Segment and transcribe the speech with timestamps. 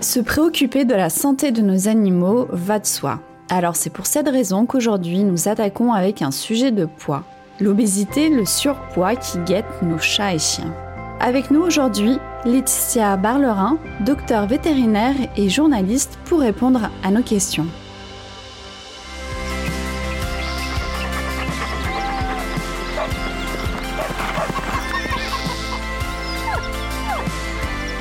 [0.00, 3.18] Se préoccuper de la santé de nos animaux va de soi.
[3.50, 7.24] Alors c'est pour cette raison qu'aujourd'hui nous attaquons avec un sujet de poids,
[7.58, 10.72] l'obésité, le surpoids qui guette nos chats et chiens.
[11.18, 13.76] Avec nous aujourd'hui, Laetitia Barlerin,
[14.06, 17.66] docteur vétérinaire et journaliste pour répondre à nos questions.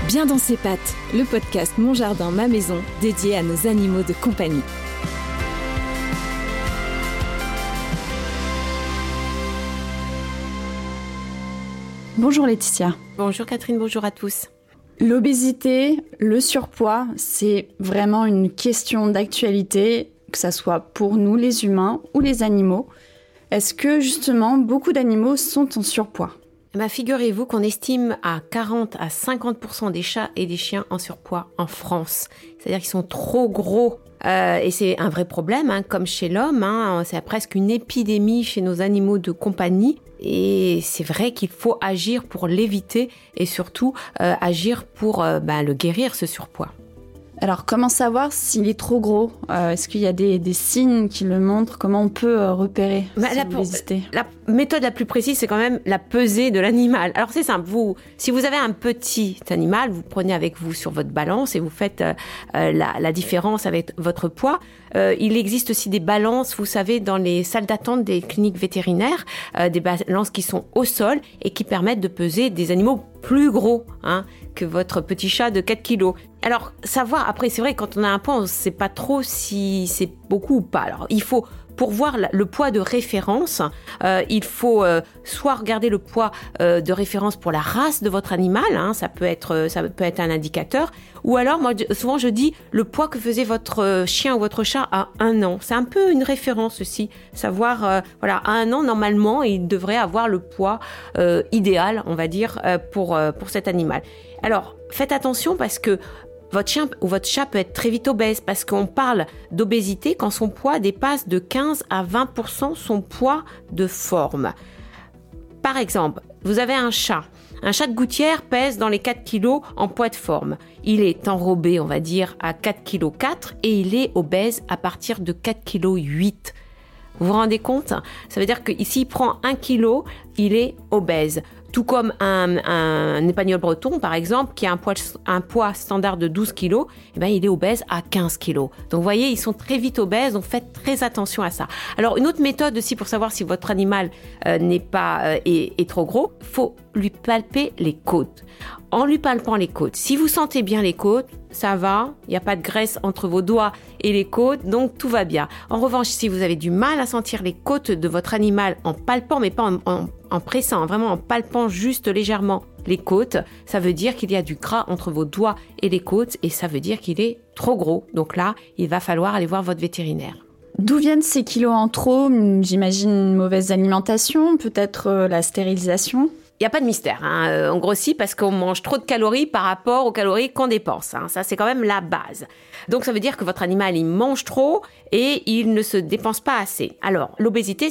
[0.08, 4.14] Bien dans ses pattes, le podcast Mon Jardin, ma maison, dédié à nos animaux de
[4.14, 4.62] compagnie.
[12.18, 12.96] Bonjour Laetitia.
[13.18, 14.48] Bonjour Catherine, bonjour à tous.
[15.02, 22.02] L'obésité, le surpoids, c'est vraiment une question d'actualité, que ce soit pour nous les humains
[22.14, 22.88] ou les animaux.
[23.52, 26.32] Est-ce que justement beaucoup d'animaux sont en surpoids?
[26.78, 31.48] Ben, Figurez-vous qu'on estime à 40 à 50% des chats et des chiens en surpoids
[31.58, 32.30] en France.
[32.60, 34.00] C'est-à-dire qu'ils sont trop gros.
[34.26, 36.64] Euh, et c'est un vrai problème, hein, comme chez l'homme.
[36.64, 40.00] Hein, c'est presque une épidémie chez nos animaux de compagnie.
[40.20, 45.64] Et c'est vrai qu'il faut agir pour l'éviter et surtout euh, agir pour euh, ben,
[45.64, 46.72] le guérir, ce surpoids.
[47.40, 49.32] Alors, comment savoir s'il est trop gros?
[49.52, 51.78] Euh, Est-ce qu'il y a des, signes qui le montrent?
[51.78, 53.44] Comment on peut euh, repérer bah, la,
[54.12, 57.12] la, méthode la plus précise, c'est quand même la pesée de l'animal.
[57.14, 57.66] Alors, c'est simple.
[57.68, 61.60] Vous, si vous avez un petit animal, vous prenez avec vous sur votre balance et
[61.60, 62.14] vous faites euh,
[62.54, 64.60] la, différence avec votre poids.
[64.96, 69.26] il existe aussi des balances, vous savez, dans les salles d'attente des cliniques vétérinaires,
[69.72, 73.86] des balances qui sont au sol et qui permettent de peser des animaux plus gros
[74.04, 76.14] hein, que votre petit chat de 4 kilos.
[76.42, 79.24] Alors, savoir, après, c'est vrai, quand on a un poids, on ne sait pas trop
[79.24, 80.82] si c'est beaucoup ou pas.
[80.82, 81.46] Alors, il faut
[81.78, 83.62] pour voir le poids de référence,
[84.04, 88.10] euh, il faut euh, soit regarder le poids euh, de référence pour la race de
[88.10, 90.92] votre animal, hein, ça peut être ça peut être un indicateur,
[91.24, 94.88] ou alors moi souvent je dis le poids que faisait votre chien ou votre chat
[94.92, 95.60] à un an.
[95.62, 100.28] C'est un peu une référence aussi, savoir voilà à un an normalement il devrait avoir
[100.28, 100.80] le poids
[101.52, 102.60] idéal, on va dire
[102.92, 104.02] pour pour cet animal.
[104.42, 106.00] Alors faites attention parce que
[106.52, 110.30] votre chien ou votre chat peut être très vite obèse parce qu'on parle d'obésité quand
[110.30, 114.54] son poids dépasse de 15 à 20% son poids de forme.
[115.62, 117.24] Par exemple, vous avez un chat.
[117.64, 120.58] Un chat de gouttière pèse dans les 4 kg en poids de forme.
[120.84, 124.78] Il est enrobé, on va dire, à 4 kg 4 et il est obèse à
[124.78, 126.54] partir de 4 kg 8.
[127.20, 127.94] Vous vous rendez compte?
[128.30, 130.04] Ça veut dire que s'il prend 1 kg,
[130.38, 131.42] il est obèse
[131.72, 134.94] tout comme un, un breton, par exemple, qui a un poids,
[135.26, 136.86] un poids standard de 12 kg,
[137.16, 138.56] eh ben, il est obèse à 15 kg.
[138.56, 141.68] Donc, vous voyez, ils sont très vite obèses, donc faites très attention à ça.
[141.98, 144.10] Alors, une autre méthode aussi pour savoir si votre animal
[144.46, 148.44] euh, n'est pas euh, est, trop gros, faut lui palper les côtes.
[148.92, 152.38] En lui palpant les côtes, si vous sentez bien les côtes, ça va, il n'y
[152.38, 153.72] a pas de graisse entre vos doigts
[154.02, 155.48] et les côtes, donc tout va bien.
[155.70, 158.94] En revanche, si vous avez du mal à sentir les côtes de votre animal en
[158.94, 164.16] palpant, mais pas en, pressant, vraiment en palpant juste légèrement les côtes, ça veut dire
[164.16, 167.00] qu'il y a du gras entre vos doigts et les côtes, et ça veut dire
[167.00, 168.06] qu'il est trop gros.
[168.14, 170.36] Donc là, il va falloir aller voir votre vétérinaire.
[170.80, 172.30] D'où viennent ces kilos en trop
[172.62, 176.30] J'imagine une mauvaise alimentation, peut-être euh, la stérilisation?
[176.60, 177.20] Il n'y a pas de mystère.
[177.22, 177.50] Hein.
[177.50, 181.14] Euh, on grossit parce qu'on mange trop de calories par rapport aux calories qu'on dépense.
[181.14, 181.28] Hein.
[181.28, 182.48] Ça, c'est quand même la base.
[182.88, 184.82] Donc, ça veut dire que votre animal, il mange trop
[185.12, 186.98] et il ne se dépense pas assez.
[187.04, 187.90] Alors, l'obésité,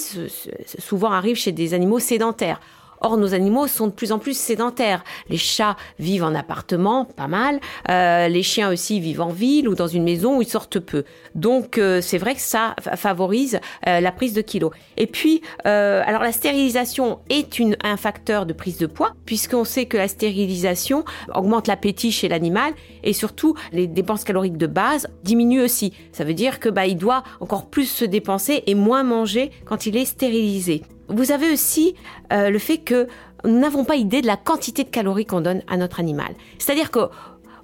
[0.78, 2.60] souvent arrive chez des animaux sédentaires.
[3.00, 5.04] Or, nos animaux sont de plus en plus sédentaires.
[5.28, 7.60] Les chats vivent en appartement, pas mal.
[7.90, 11.04] Euh, les chiens aussi vivent en ville ou dans une maison où ils sortent peu.
[11.34, 14.72] Donc, euh, c'est vrai que ça favorise euh, la prise de kilos.
[14.96, 17.46] Et puis, alors la stérilisation est
[17.82, 21.04] un facteur de prise de poids, puisqu'on sait que la stérilisation
[21.34, 25.92] augmente l'appétit chez l'animal et surtout les dépenses caloriques de base diminuent aussi.
[26.12, 29.86] Ça veut dire que bah, il doit encore plus se dépenser et moins manger quand
[29.86, 30.82] il est stérilisé.
[31.08, 31.94] Vous avez aussi
[32.32, 33.06] euh, le fait que
[33.44, 36.34] nous n'avons pas idée de la quantité de calories qu'on donne à notre animal.
[36.58, 37.00] C'est-à-dire que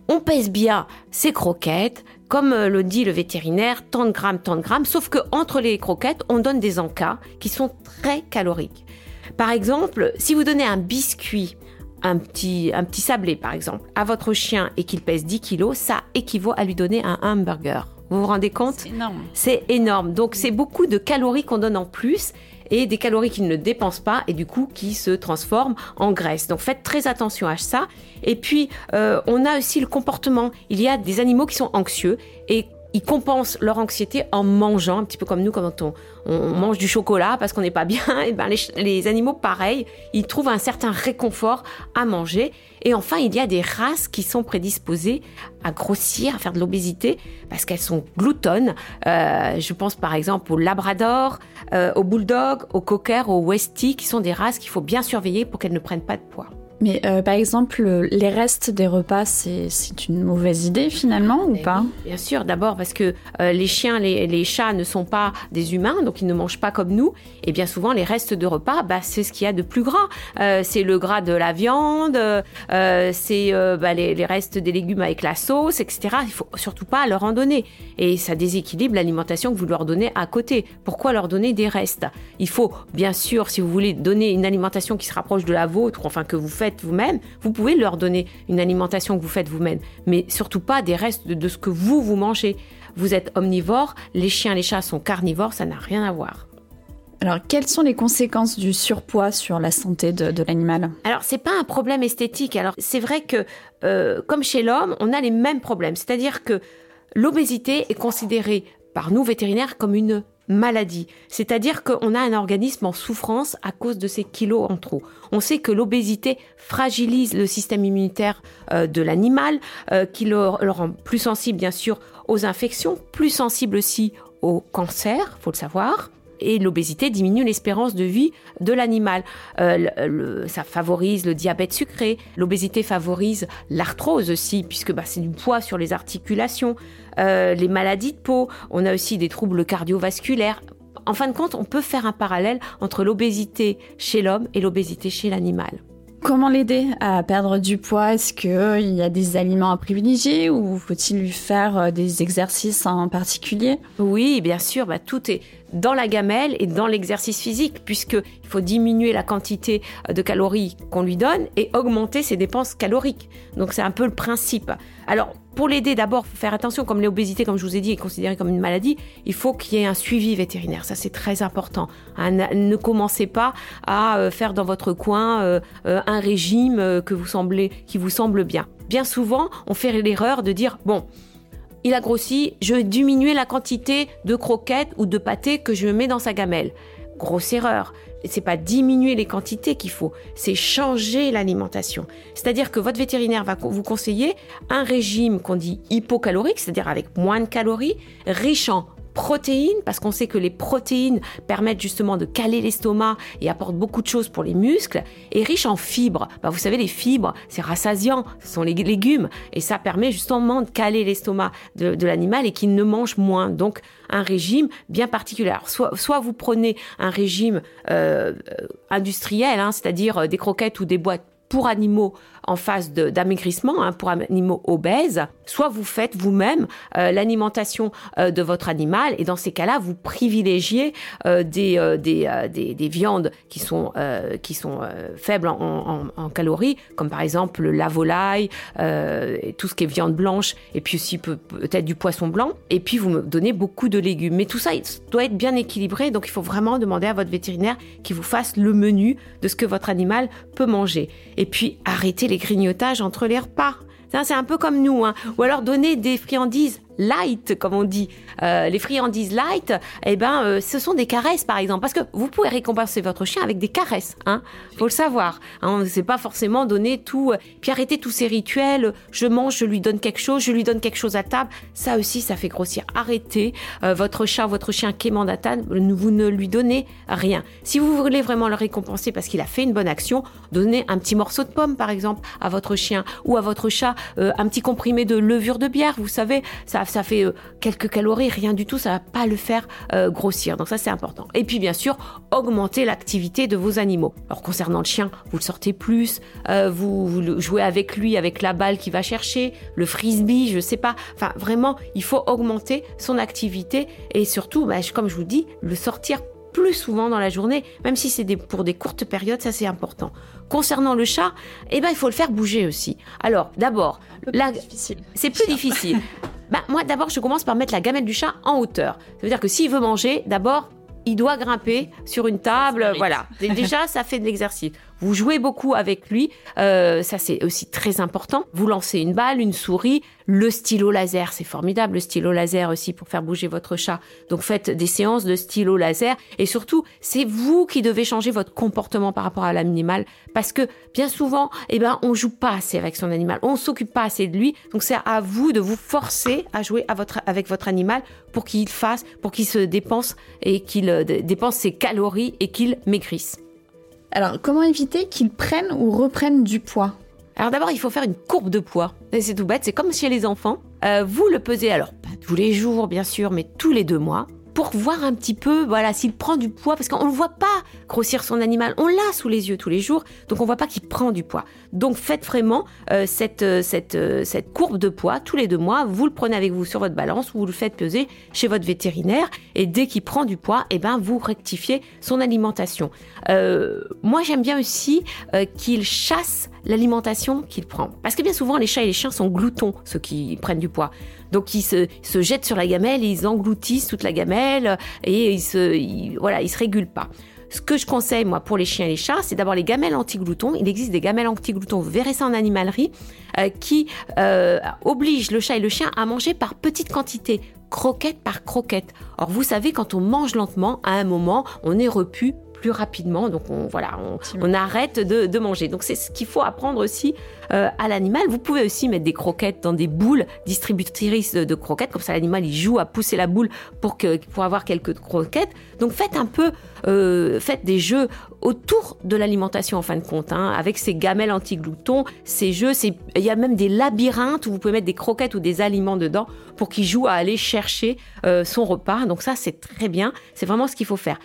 [0.09, 4.57] on pèse bien ses croquettes, comme euh, le dit le vétérinaire, tant de grammes, tant
[4.57, 7.71] de grammes, sauf que entre les croquettes, on donne des encas qui sont
[8.03, 8.85] très caloriques.
[9.37, 11.57] Par exemple, si vous donnez un biscuit,
[12.03, 15.79] un petit, un petit sablé par exemple, à votre chien et qu'il pèse 10 kilos,
[15.79, 17.87] ça équivaut à lui donner un hamburger.
[18.11, 18.75] Vous vous rendez compte?
[18.77, 19.23] C'est énorme.
[19.33, 20.13] C'est énorme.
[20.13, 22.33] Donc c'est beaucoup de calories qu'on donne en plus
[22.73, 26.49] et des calories qu'ils ne dépensent pas et du coup qui se transforment en graisse.
[26.49, 27.87] Donc faites très attention à ça.
[28.25, 30.51] Et puis euh, on a aussi le comportement.
[30.71, 34.99] Il y a des animaux qui sont anxieux et ils compensent leur anxiété en mangeant,
[34.99, 35.95] un petit peu comme nous quand on,
[36.27, 38.03] on mange du chocolat parce qu'on n'est pas bien.
[38.27, 41.63] Et ben les, animaux, pareil, ils trouvent un certain réconfort
[41.95, 42.53] à manger.
[42.83, 45.23] Et enfin, il y a des races qui sont prédisposées
[45.65, 47.19] à grossir, à faire de l'obésité
[47.49, 48.75] parce qu'elles sont gloutonnes.
[49.07, 51.39] Euh, je pense par exemple au Labrador,
[51.73, 55.45] euh, au Bulldog, au Cocker, au Westie, qui sont des races qu'il faut bien surveiller
[55.45, 56.49] pour qu'elles ne prennent pas de poids.
[56.83, 61.85] Mais euh, par exemple, les restes des repas, c'est une mauvaise idée finalement ou pas?
[61.85, 65.33] oui, Bien sûr, d'abord parce que euh, les chiens, les, les chats ne sont pas
[65.53, 67.13] des humains, donc ils ne mangent pas comme nous.
[67.45, 69.85] Et bien souvent, les restes de repas, bah, c'est ce qu'il y a de plus
[69.85, 70.09] gras.
[70.41, 72.19] Euh, c'est le gras de la viande,
[72.69, 76.17] c'est bah, les, les restes des légumes avec la sauce, etc.
[76.25, 77.65] Il faut surtout pas leur en donner.
[77.97, 80.65] Et ça déséquilibre l'alimentation que vous leur donnez à côté.
[80.83, 82.07] Pourquoi leur donner des restes?
[82.41, 85.67] Il faut, bien sûr, si vous voulez donner une alimentation qui se rapproche de la
[85.67, 89.49] vôtre, enfin que vous faites vous-même, vous pouvez leur donner une alimentation que vous faites
[89.49, 92.57] vous-même, mais surtout pas des restes de, de ce que vous, vous mangez.
[92.97, 96.47] Vous êtes omnivore, les chiens, les chats sont carnivores, ça n'a rien à voir.
[97.21, 100.91] Alors, quelles sont les conséquences du surpoids sur la santé de, de l'animal?
[101.05, 102.57] Alors, c'est pas un problème esthétique.
[102.57, 103.47] Alors, c'est vrai que,
[103.85, 105.95] euh, comme chez l'homme, on a les mêmes problèmes.
[105.95, 106.61] C'est-à-dire que
[107.15, 111.07] l'obésité est considérée par nous vétérinaires comme une maladie.
[111.29, 115.03] C'est-à-dire qu'on a un organisme en souffrance à cause de ces kilos en trop.
[115.33, 119.61] On sait que l'obésité fragilise le système immunitaire euh, de l'animal,
[119.91, 124.13] euh, qui le, rend plus sensible, bien sûr, aux infections, plus sensible aussi
[124.43, 126.11] au cancer, faut le savoir
[126.43, 129.25] et l'obésité diminue l'espérance de vie de l'animal.
[129.61, 132.19] Euh, le- ça favorise le diabète sucré.
[132.37, 136.77] L'obésité favorise l'arthrose aussi, puisque bah, c'est du poids sur les articulations.
[137.19, 138.49] Euh, les maladies de peau.
[138.71, 140.63] On a aussi des troubles cardiovasculaires.
[141.05, 145.11] En fin de compte, on peut faire un parallèle entre l'obésité chez l'homme et l'obésité
[145.11, 145.83] chez l'animal.
[146.23, 148.15] Comment l'aider à perdre du poids?
[148.15, 152.87] Est-ce qu'il y a des aliments à privilégier ou faut-il lui faire euh, des exercices
[152.87, 153.79] en particulier?
[153.99, 155.41] Oui, bien sûr, bah, tout est
[155.73, 160.77] dans la gamelle et dans l'exercice physique, puisqu'il faut diminuer la quantité euh, de calories
[160.91, 163.29] qu'on lui donne et augmenter ses dépenses caloriques.
[163.57, 164.73] Donc c'est un peu le principe.
[165.07, 167.97] Alors, pour l'aider, d'abord, faut faire attention, comme l'obésité, comme je vous ai dit, est
[167.97, 168.97] considérée comme une maladie,
[169.27, 170.85] il faut qu'il y ait un suivi vétérinaire.
[170.85, 171.89] Ça, c'est très important.
[172.17, 173.53] Hein, ne commencez pas
[173.87, 178.45] à euh, faire dans votre coin euh, un régime que vous semblez, qui vous semble
[178.45, 178.67] bien.
[178.89, 181.05] Bien souvent, on fait l'erreur de dire, bon,
[181.85, 185.89] il a grossi, je vais diminuer la quantité de croquettes ou de pâté que je
[185.89, 186.73] mets dans sa gamelle.
[187.17, 187.93] Grosse erreur.
[188.25, 192.07] C'est pas diminuer les quantités qu'il faut, c'est changer l'alimentation.
[192.35, 194.35] C'est-à-dire que votre vétérinaire va vous conseiller
[194.71, 197.97] un régime qu'on dit hypocalorique, c'est-à-dire avec moins de calories,
[198.27, 203.49] riche en protéines, parce qu'on sait que les protéines permettent justement de caler l'estomac et
[203.49, 206.29] apportent beaucoup de choses pour les muscles, et riche en fibres.
[206.43, 210.63] Bah, vous savez, les fibres, c'est rassasiant, ce sont les légumes, et ça permet justement
[210.63, 213.49] de caler l'estomac de, l'animal et qu'il ne mange moins.
[213.51, 213.81] Donc,
[214.11, 215.55] un régime bien particulier.
[215.67, 220.85] Soit, soit vous prenez un régime euh, euh, industriel, hein, c'est-à-dire euh, des croquettes ou
[220.85, 222.15] des boîtes pour animaux
[222.47, 226.67] en phase d'amaigrissement, hein, pour animaux obèses, soit vous faites vous-même
[226.97, 230.93] euh, l'alimentation euh, de votre animal et dans ces cas-là, vous privilégiez
[231.27, 233.93] euh, des, des, des, des viandes qui sont,
[235.17, 240.81] faibles en, calories, comme par exemple la volaille, tout ce qui est viande blanche, et
[240.81, 244.35] puis aussi peut- peut-être du poisson blanc, et puis vous me donnez beaucoup de légumes.
[244.35, 244.71] Mais tout ça
[245.11, 248.57] doit être bien équilibré, donc il faut vraiment demander à votre vétérinaire qui vous fasse
[248.57, 251.09] le menu de ce que votre animal peut manger.
[251.37, 253.75] Et puis arrêtez les grignotages entre les repas.
[254.25, 255.15] C'est un peu comme nous, hein.
[255.37, 258.09] ou alors donner des friandises light, comme on dit.
[258.43, 259.73] Euh, les friandises light,
[260.05, 263.25] eh ben, euh, ce sont des caresses, par exemple, parce que vous pouvez récompenser votre
[263.25, 264.43] chien avec des caresses, hein.
[264.79, 265.41] Faut le savoir.
[265.63, 267.33] Hein, c'est pas forcément donner tout.
[267.33, 268.93] euh, Puis arrêtez tous ces rituels.
[269.11, 271.51] Je mange, je lui donne quelque chose, je lui donne quelque chose à table.
[271.75, 272.85] Ça aussi, ça fait grossir.
[272.95, 273.53] Arrêtez.
[273.83, 277.43] Votre chat, votre chien mandataire, vous ne lui donnez rien.
[277.65, 280.23] Si vous voulez vraiment le récompenser parce qu'il a fait une bonne action,
[280.53, 283.95] donnez un petit morceau de pomme, par exemple, à votre chien ou à votre chat,
[284.17, 285.95] un petit comprimé de levure de bière.
[285.99, 288.79] Vous savez, ça, ça fait euh, quelques calories, rien du tout.
[288.79, 290.57] Ça va pas le faire euh, grossir.
[290.57, 291.29] Donc ça, c'est important.
[291.35, 291.97] Et puis, bien sûr,
[292.31, 294.15] augmenter l'activité de vos animaux.
[294.29, 298.53] Alors, concernant le chien, vous le sortez plus, euh, vous, jouez avec lui, avec la
[298.53, 300.97] balle qu'il va chercher, le frisbee, je sais pas.
[301.15, 305.75] Enfin, vraiment, il faut augmenter son activité et surtout, bah, comme je vous dis, le
[305.75, 306.21] sortir
[306.53, 309.67] plus souvent dans la journée, même si c'est des- pour des courtes périodes, ça c'est
[309.67, 310.13] important.
[310.49, 311.33] Concernant le chat,
[311.71, 312.99] eh ben, il faut le faire bouger aussi.
[313.21, 314.01] Alors, d'abord,
[314.75, 316.01] c'est plus difficile.
[316.53, 318.99] Bah, moi, d'abord, je commence par mettre la gamelle du chat en hauteur.
[319.17, 320.69] Ça veut dire que s'il veut manger, d'abord,
[321.07, 322.93] il doit grimper sur une table.
[322.99, 323.27] Voilà.
[323.41, 324.73] Déjà, ça fait de l'exercice.
[325.03, 328.45] Vous jouez beaucoup avec lui, euh, ça c'est aussi très important.
[328.53, 332.93] Vous lancez une balle, une souris, le stylo laser, c'est formidable, le stylo laser aussi
[332.93, 333.99] pour faire bouger votre chat.
[334.31, 338.55] Donc faites des séances de stylo laser et surtout, c'est vous qui devez changer votre
[338.55, 340.05] comportement par rapport à l'animal
[340.35, 343.93] parce que bien souvent, eh ben, on joue pas assez avec son animal, on s'occupe
[343.93, 344.55] pas assez de lui.
[344.71, 346.87] Donc c'est à vous de vous forcer à jouer
[347.27, 351.73] avec votre animal pour qu'il fasse, pour qu'il se dépense et qu'il euh, dépense ses
[351.73, 353.41] calories et qu'il maigrisse.
[354.15, 356.93] Alors, comment éviter qu'il prenne ou reprenne du poids?
[357.35, 358.93] Alors d'abord, il faut faire une courbe de poids.
[359.19, 360.59] C'est tout bête, c'est comme chez les enfants.
[360.85, 363.99] Euh, vous le pesez, alors pas tous les jours bien sûr, mais tous les deux
[363.99, 367.31] mois pour voir un petit peu, voilà, s'il prend du poids, parce qu'on ne voit
[367.31, 367.47] pas
[367.89, 370.67] grossir son animal, on l'a sous les yeux tous les jours, donc on voit pas
[370.67, 371.45] qu'il prend du poids.
[371.73, 373.63] Donc faites vraiment euh, cette, euh,
[373.95, 376.81] euh, cette courbe de poids tous les deux mois, vous le prenez avec vous sur
[376.81, 380.67] votre balance, vous le faites peser chez votre vétérinaire, et dès qu'il prend du poids,
[380.71, 382.91] eh ben vous rectifiez son alimentation.
[383.29, 385.03] moi j'aime bien aussi
[385.57, 389.29] qu'il chasse l'alimentation qu'il prend, parce que bien souvent les chats et les chiens sont
[389.29, 390.91] gloutons, ceux qui prennent du poids.
[391.33, 395.41] Donc ils se, se jettent sur la gamelle, ils engloutissent toute la gamelle et ils
[395.41, 397.09] se, voilà, ils se régulent pas.
[397.53, 399.95] Ce que je conseille, moi, pour les chiens et les chats, c'est d'abord les gamelles
[399.95, 400.55] anti-gloutons.
[400.55, 402.93] Il existe des gamelles anti-gloutons, vous verrez ça en animalerie,
[403.39, 403.89] euh, qui
[404.19, 407.43] euh, obligent le chat et le chien à manger par petites quantités
[407.73, 408.93] croquette par croquette.
[409.19, 413.29] Or, vous savez, quand on mange lentement, à un moment, on est repu plus rapidement.
[413.29, 413.99] Donc on voilà,
[414.41, 415.67] on, arrête de, manger.
[415.67, 417.15] Donc c'est ce qu'il faut apprendre aussi
[417.53, 418.23] euh, à l'animal.
[418.29, 421.91] Vous pouvez aussi mettre des croquettes dans des boules distributrices de, croquettes.
[421.91, 423.49] Comme ça l'animal il joue à pousser la boule
[423.81, 425.51] pour que pour avoir quelques croquettes.
[425.81, 426.53] Donc faites un peu,
[426.87, 428.07] euh, faites des jeux
[428.41, 432.73] autour de l'alimentation en fin de compte, hein, avec ces gamelles anti-gloutons, ces jeux.
[432.85, 435.97] Il y a même des labyrinthes où vous pouvez mettre des croquettes ou des aliments
[435.97, 439.05] dedans pour qu'il joue à aller chercher euh, son repas.
[439.07, 440.13] Donc ça c'est très bien.
[440.35, 441.19] C'est vraiment ce qu'il faut faire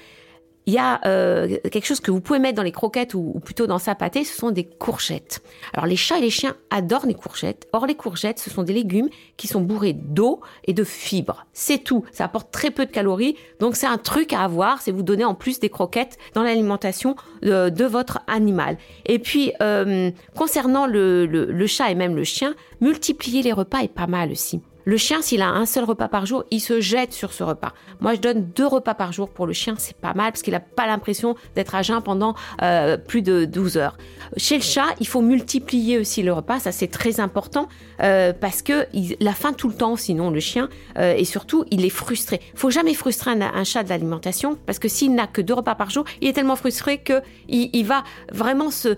[0.68, 3.68] il y a euh, quelque chose que vous pouvez mettre dans les croquettes ou, plutôt
[3.68, 5.42] dans sa pâté, ce sont des courgettes.
[5.74, 7.68] Alors les chats et les chiens adorent les courgettes.
[7.72, 9.08] Or les courgettes, ce sont des légumes
[9.38, 11.46] qui sont bourrés d'eau et de fibres.
[11.54, 12.04] C'est tout.
[12.12, 13.38] Ça apporte très peu de calories.
[13.62, 17.16] Donc c'est un truc à avoir, c'est vous donner en plus des croquettes dans l'alimentation
[17.42, 18.78] de, votre animal.
[19.06, 23.88] Et puis euh, concernant le, le chat et même le chien, multiplier les repas est
[23.88, 24.60] pas mal aussi.
[24.88, 27.74] Le chien, s'il a un seul repas par jour, il se jette sur ce repas.
[28.00, 30.54] Moi, je donne deux repas par jour pour le chien, c'est pas mal parce qu'il
[30.54, 33.98] n'a pas l'impression d'être à jeun pendant euh, plus de 12 heures.
[34.38, 37.68] Chez le chat, il faut multiplier aussi le repas, ça c'est très important
[38.02, 41.66] euh, parce que il a faim tout le temps, sinon le chien, euh, et surtout
[41.70, 42.40] il est frustré.
[42.54, 45.76] Il faut jamais frustrer un, chat de l'alimentation parce que s'il n'a que deux repas
[45.76, 48.96] par jour, il est tellement frustré que il, va vraiment se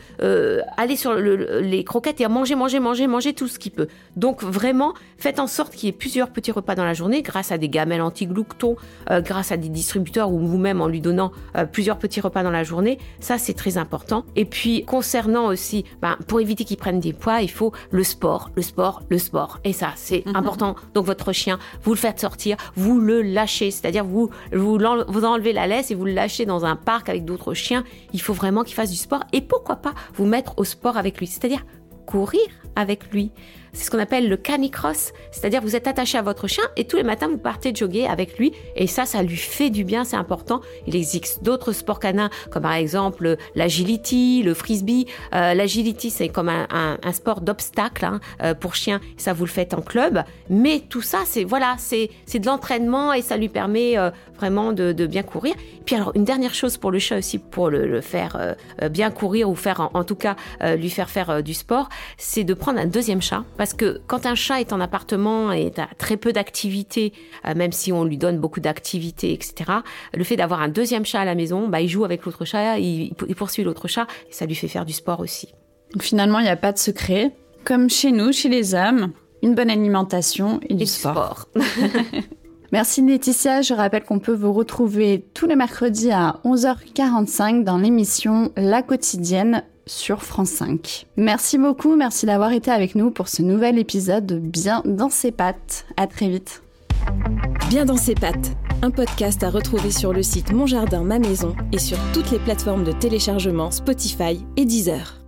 [0.77, 3.87] aller sur les croquettes et manger, manger, manger, manger tout ce qu'il peut.
[4.17, 7.51] Donc vraiment, faites en sorte qu'il y ait plusieurs petits repas dans la journée grâce
[7.51, 8.75] à des gamelles anti-gluctons,
[9.09, 12.51] euh, grâce à des distributeurs ou vous-même en lui donnant euh, plusieurs petits repas dans
[12.51, 12.99] la journée.
[13.19, 14.25] Ça, c'est très important.
[14.35, 18.51] Et puis, concernant aussi, ben, pour éviter qu'il prenne des poids, il faut le sport,
[18.55, 19.59] le sport, le sport.
[19.63, 20.35] Et ça, c'est mhm.
[20.35, 20.75] important.
[20.93, 23.71] Donc, votre chien, vous le faites sortir, vous le lâchez.
[23.71, 27.23] C'est-à-dire, vous, vous, vous enlevez la laisse et vous le lâchez dans un parc avec
[27.23, 27.85] d'autres chiens.
[28.13, 29.23] Il faut vraiment qu'il fasse du sport.
[29.31, 31.27] Et pourquoi pas vous mettre au sport avec lui.
[31.27, 31.65] C'est-à-dire
[32.05, 32.41] courir
[32.75, 33.31] avec lui.
[33.73, 36.97] C'est ce qu'on appelle le canicross, c'est-à-dire vous êtes attaché à votre chien et tous
[36.97, 40.15] les matins vous partez jogger avec lui et ça, ça lui fait du bien, c'est
[40.15, 40.61] important.
[40.87, 45.05] Il existe d'autres sports canins comme par exemple l'agility, le frisbee.
[45.33, 49.73] Euh, l'agility, c'est comme un, sport d'obstacle hein, euh, pour chien, ça vous le faites
[49.73, 54.11] en club, mais tout ça, c'est voilà, c'est de l'entraînement et ça lui permet euh,
[54.37, 55.55] vraiment de, bien courir.
[55.85, 58.55] puis alors une dernière chose pour le chat aussi, pour le, faire
[58.91, 60.35] bien courir ou faire en tout cas
[60.77, 64.35] lui faire faire du sport, c'est de prendre un deuxième chat parce que quand un
[64.35, 67.11] chat est en appartement et a très peu d'activités,
[67.45, 69.69] euh, même si on lui donne beaucoup d'activités, etc.,
[70.13, 72.79] le fait d'avoir un deuxième chat à la maison, bah, il joue avec l'autre chat,
[72.79, 75.49] il, poursuit l'autre chat, et ça lui fait faire du sport aussi.
[75.99, 77.35] Finalement, il n'y a pas de secret.
[77.65, 79.11] Comme chez nous, chez les hommes,
[79.43, 81.49] une bonne alimentation et du sport.
[82.71, 88.53] Merci Laetitia, je rappelle qu'on peut vous retrouver tous les mercredis à 11h45 dans l'émission
[88.55, 91.07] La quotidienne sur France 5.
[91.17, 95.31] Merci beaucoup, merci d'avoir été avec nous pour ce nouvel épisode de Bien dans ses
[95.31, 95.85] pattes.
[95.97, 96.61] À très vite.
[97.69, 101.55] Bien dans ses pattes, un podcast à retrouver sur le site Mon Jardin, ma maison
[101.71, 105.18] et sur toutes les plateformes de téléchargement Spotify et Deezer.